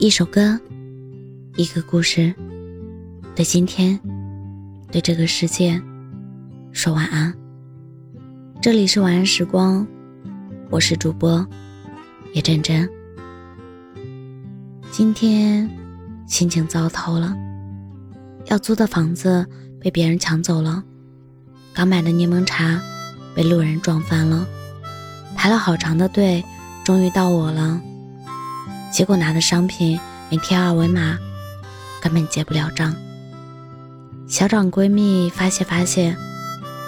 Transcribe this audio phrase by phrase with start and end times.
[0.00, 0.58] 一首歌，
[1.56, 2.34] 一个故事，
[3.36, 3.98] 对今天，
[4.90, 5.80] 对这个世界，
[6.72, 7.32] 说晚安。
[8.60, 9.86] 这里是晚安时光，
[10.68, 11.46] 我是主播
[12.32, 12.88] 叶真真。
[14.90, 15.70] 今天
[16.26, 17.34] 心情糟透了，
[18.46, 19.46] 要租的房子
[19.80, 20.82] 被别人抢走了，
[21.72, 22.82] 刚买的柠檬茶
[23.32, 24.44] 被路人撞翻了，
[25.36, 26.44] 排了好长的队，
[26.84, 27.80] 终于到我了。
[28.94, 29.98] 结果拿的商品
[30.30, 31.18] 没贴二维码，
[32.00, 32.94] 根本结不了账。
[34.28, 36.16] 小长闺蜜发泄发泄，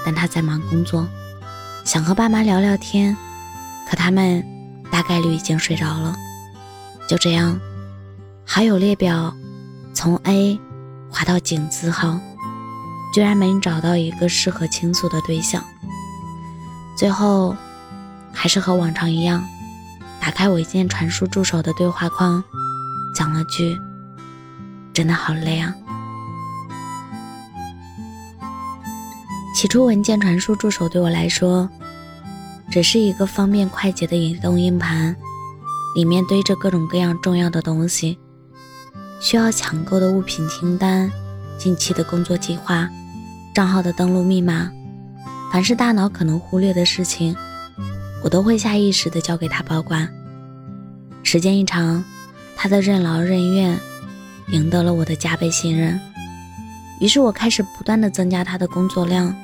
[0.05, 1.05] 但她在忙工作，
[1.85, 3.17] 想和爸妈聊聊天，
[3.91, 4.41] 可他们
[4.89, 6.15] 大概率已经睡着了。
[7.09, 7.59] 就这样，
[8.45, 9.35] 好友列表
[9.93, 10.61] 从 A
[11.11, 12.21] 滑到井字号，
[13.13, 15.61] 居然没找到一个适合倾诉的对象。
[16.97, 17.57] 最后，
[18.33, 19.45] 还是和往常一样。
[20.21, 22.43] 打开文件传输助手的对话框，
[23.15, 23.79] 讲了句
[24.93, 25.75] ：“真的好累啊。”
[29.55, 31.69] 起初，文件传输助手对我来说，
[32.71, 35.17] 只是一个方便快捷的移动硬盘，
[35.95, 38.19] 里面堆着各种各样重要的东西，
[39.21, 41.11] 需要抢购的物品清单、
[41.59, 42.89] 近期的工作计划、
[43.55, 44.71] 账号的登录密码，
[45.51, 47.35] 凡是大脑可能忽略的事情。
[48.23, 50.13] 我都会下意识地交给他保管。
[51.23, 52.05] 时间一长，
[52.57, 53.79] 他的任劳任怨
[54.49, 56.01] 赢得了我的加倍信任。
[57.01, 59.35] 于是我开始不断地增加他的工作量。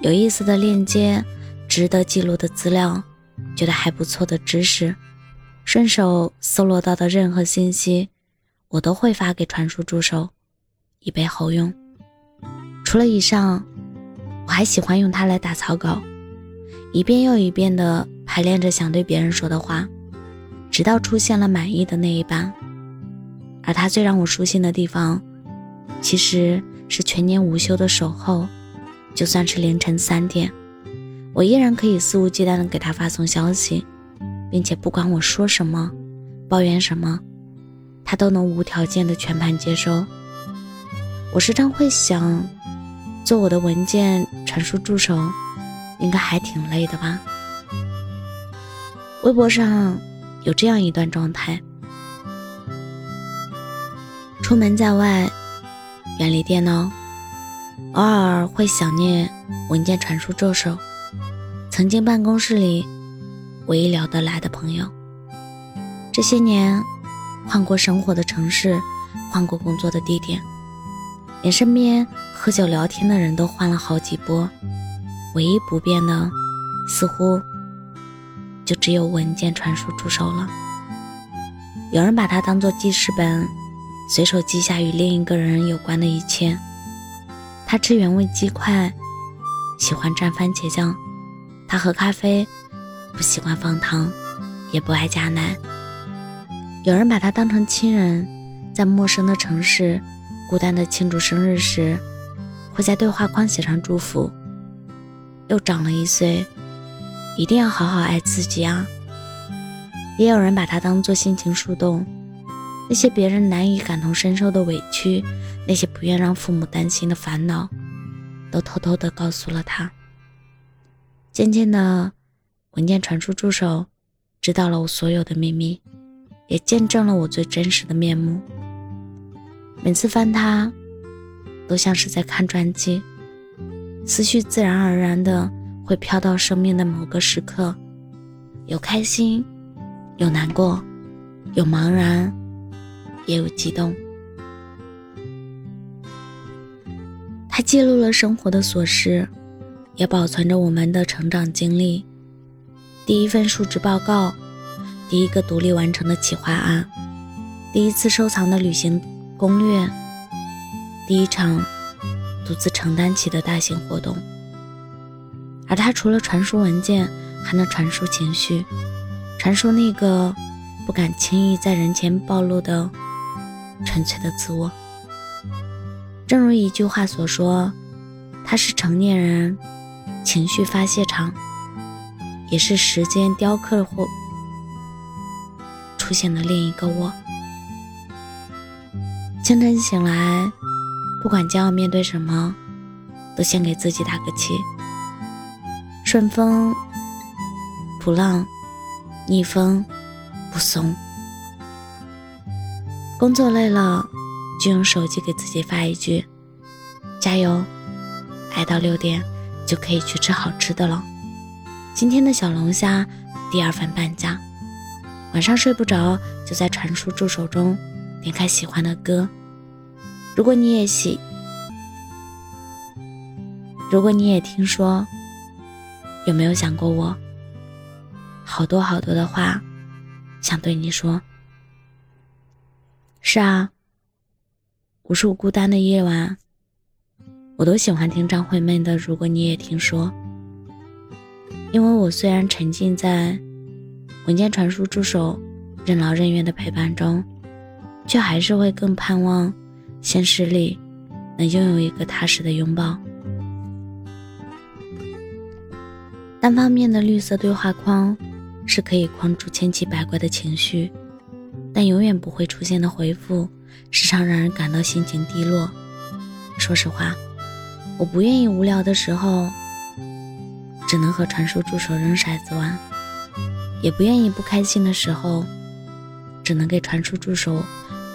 [0.00, 1.22] 有意思的链接、
[1.68, 3.02] 值得记录的资料、
[3.54, 4.94] 觉得还不错的知识，
[5.64, 8.08] 顺手搜罗到的任何信息，
[8.68, 10.30] 我都会发给传输助手，
[11.00, 11.72] 以备后用。
[12.84, 13.62] 除了以上，
[14.46, 16.00] 我还喜欢用它来打草稿。
[16.92, 19.88] 一遍又一遍地排练着想对别人说的话，
[20.70, 22.52] 直到出现了满意的那一版。
[23.62, 25.22] 而他最让我舒心的地方，
[26.00, 28.46] 其实是全年无休的守候。
[29.14, 30.50] 就算是凌晨三点，
[31.32, 33.84] 我依然可以肆无忌惮地给他发送消息，
[34.50, 35.90] 并且不管我说什么、
[36.48, 37.18] 抱怨什么，
[38.04, 40.04] 他都能无条件的全盘接收。
[41.34, 42.44] 我时常会想，
[43.24, 45.18] 做我的文件传输助手。
[46.00, 47.20] 应该还挺累的吧？
[49.22, 49.98] 微博上
[50.44, 51.60] 有这样一段状态：
[54.42, 55.30] 出门在外，
[56.18, 56.90] 远离电脑，
[57.92, 59.30] 偶尔会想念
[59.68, 60.76] 文件传输助手，
[61.70, 62.86] 曾经办公室里
[63.66, 64.90] 唯一聊得来的朋友。
[66.10, 66.82] 这些年，
[67.46, 68.80] 换过生活的城市，
[69.30, 70.40] 换过工作的地点，
[71.42, 74.48] 连身边喝酒聊天的人都换了好几波。
[75.34, 76.30] 唯一不变的，
[76.88, 77.40] 似乎
[78.64, 80.48] 就只有文件传输助手了。
[81.92, 83.46] 有人把它当做记事本，
[84.14, 86.58] 随手记下与另一个人有关的一切。
[87.66, 88.92] 他吃原味鸡块，
[89.78, 90.92] 喜欢蘸番茄酱；
[91.68, 92.46] 他喝咖啡，
[93.12, 94.10] 不喜欢放糖，
[94.72, 95.56] 也不爱加奶。
[96.84, 98.26] 有人把他当成亲人，
[98.74, 100.00] 在陌生的城市
[100.48, 101.98] 孤单的庆祝生日时，
[102.72, 104.30] 会在对话框写上祝福。
[105.50, 106.46] 又长了一岁，
[107.36, 108.86] 一定要好好爱自己啊！
[110.16, 112.06] 也有人把它当做心情树洞，
[112.88, 115.24] 那些别人难以感同身受的委屈，
[115.66, 117.68] 那些不愿让父母担心的烦恼，
[118.52, 119.90] 都偷偷的告诉了他。
[121.32, 122.12] 渐渐的，
[122.74, 123.86] 文件传输助手
[124.40, 125.82] 知道了我所有的秘密，
[126.46, 128.40] 也见证了我最真实的面目。
[129.82, 130.72] 每次翻它，
[131.66, 133.02] 都像是在看传记。
[134.06, 135.50] 思绪自然而然的
[135.84, 137.74] 会飘到生命的某个时刻，
[138.66, 139.44] 有开心，
[140.16, 140.82] 有难过，
[141.54, 142.32] 有茫然，
[143.26, 143.94] 也有激动。
[147.48, 149.28] 它记录了生活的琐事，
[149.96, 152.04] 也保存着我们的成长经历。
[153.06, 154.32] 第一份述职报告，
[155.08, 156.88] 第一个独立完成的企划案，
[157.72, 159.00] 第一次收藏的旅行
[159.36, 159.88] 攻略，
[161.06, 161.62] 第一场。
[162.50, 164.16] 独自承担起的大型活动，
[165.68, 167.08] 而他除了传输文件，
[167.44, 168.66] 还能传输情绪，
[169.38, 170.34] 传输那个
[170.84, 172.90] 不敢轻易在人前暴露的
[173.86, 174.68] 纯粹的自我。
[176.26, 177.72] 正如一句话所说，
[178.44, 179.56] 他是成年人
[180.24, 181.32] 情绪发泄场，
[182.50, 184.04] 也是时间雕刻或
[185.96, 187.12] 出现的另一个我。
[189.44, 190.50] 清晨醒来。
[191.22, 192.54] 不管将要面对什么，
[193.36, 194.54] 都先给自己打个气。
[196.04, 196.74] 顺风
[198.00, 198.44] 不浪，
[199.28, 199.84] 逆风
[200.52, 200.94] 不松。
[203.18, 204.04] 工作累了，
[204.64, 206.26] 就用手机给自己发一句
[207.20, 207.62] ：“加油，
[208.54, 209.22] 挨到六点
[209.66, 211.02] 就可以去吃好吃的了。”
[211.94, 213.06] 今天的小龙虾
[213.52, 214.40] 第二份半价。
[215.34, 217.76] 晚上睡不着，就在传输助手中
[218.22, 219.28] 点开喜欢的歌。
[220.36, 221.18] 如果你也喜，
[223.90, 225.06] 如果你也听说，
[226.26, 227.16] 有没有想过我？
[228.44, 229.60] 好多好多的话
[230.40, 231.20] 想对你说。
[233.20, 233.70] 是啊，
[235.02, 236.36] 无数孤单的夜晚，
[237.56, 240.10] 我都喜欢听张惠妹的《如果你也听说》，
[241.72, 243.38] 因为我虽然沉浸在
[244.26, 245.38] 文件传输助手
[245.84, 247.22] 任劳任怨的陪伴中，
[248.06, 249.52] 却还是会更盼望
[250.02, 250.78] 现实里
[251.38, 252.96] 能拥有一个踏实的拥抱。
[256.40, 258.16] 单方面的绿色对话框
[258.66, 260.90] 是可以框住千奇百怪的情绪。
[261.72, 263.48] 但永远不会出现的回复，
[263.92, 265.70] 时常让人感到心情低落。
[266.58, 267.14] 说实话，
[267.96, 269.48] 我不愿意无聊的时候
[270.88, 272.76] 只能和传输助手扔骰子玩，
[273.82, 275.46] 也不愿意不开心的时候
[276.42, 277.62] 只能给传输助手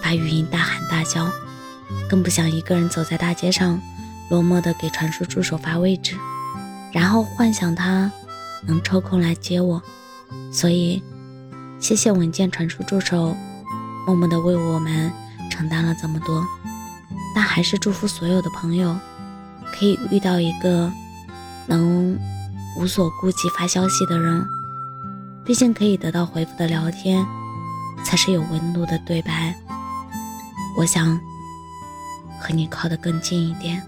[0.02, 1.32] 发语音大喊大叫，
[2.10, 3.80] 更不想一个人走在大街上，
[4.30, 6.16] 落寞的给传输助手发位置，
[6.92, 8.12] 然后幻想他
[8.66, 9.82] 能抽空来接我。
[10.52, 11.02] 所以。
[11.78, 13.36] 谢谢文件传输助手，
[14.08, 15.12] 默默的为我们
[15.52, 16.44] 承担了这么多，
[17.36, 18.98] 但还是祝福所有的朋友，
[19.74, 20.92] 可以遇到一个
[21.68, 22.18] 能
[22.80, 24.44] 无所顾忌发消息的人。
[25.44, 27.24] 毕竟可以得到回复的聊天，
[28.04, 29.54] 才是有温度的对白。
[30.78, 31.20] 我想
[32.46, 33.82] 和你靠得更近一点。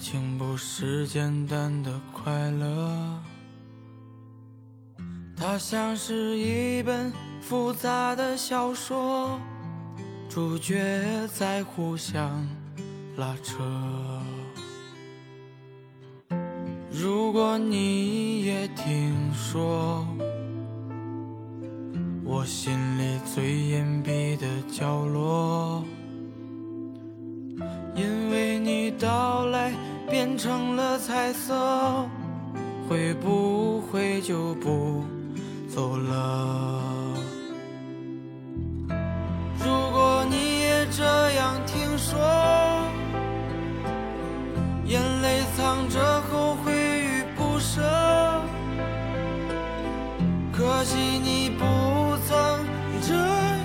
[0.00, 3.20] 情不是简单的快乐，
[5.36, 7.12] 它像是一本
[7.42, 9.38] 复杂的小说，
[10.28, 12.46] 主角在互相
[13.16, 13.62] 拉扯。
[16.90, 20.06] 如果你也听说。
[22.32, 25.84] 我心里最隐蔽的角落，
[27.96, 29.08] 因为你到
[30.10, 31.54] 变成了彩色，
[32.88, 35.04] 会不会就不
[35.72, 36.82] 走了？
[39.64, 41.04] 如果你也这
[41.34, 42.18] 样听说，
[44.84, 47.80] 眼泪藏着后悔与不舍，
[50.52, 51.64] 可惜你不
[52.26, 52.66] 曾
[53.00, 53.14] 这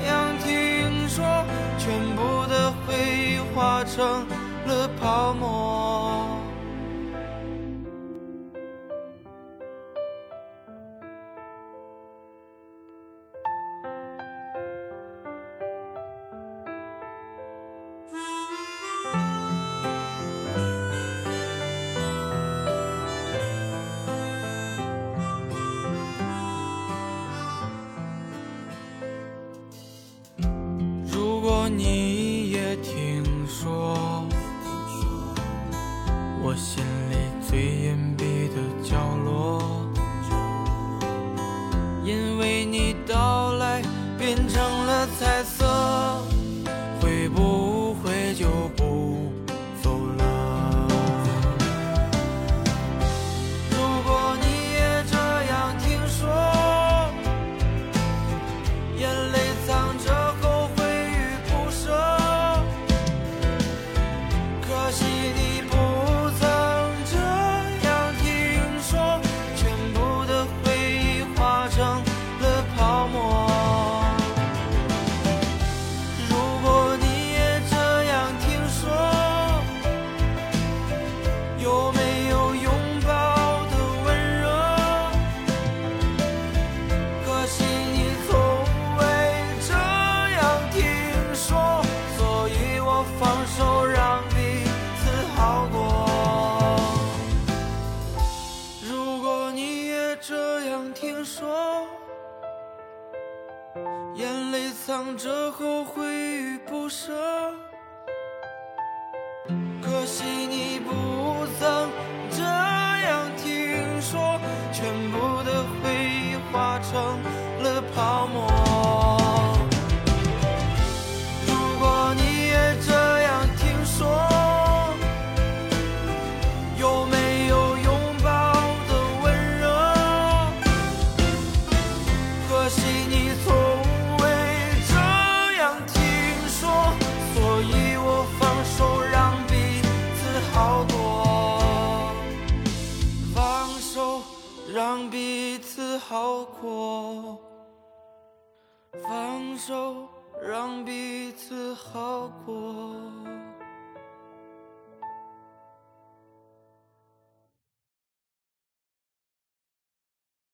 [0.06, 1.26] 样听说，
[1.80, 3.84] 全部的回忆化。
[3.86, 4.26] 成
[4.66, 5.75] 了泡沫。
[100.96, 101.86] 听说
[104.16, 107.14] 眼泪藏着后悔与不舍
[109.84, 111.25] 可惜你不
[146.36, 147.40] 错过
[149.02, 150.06] 放手
[150.44, 152.95] 让彼此好过。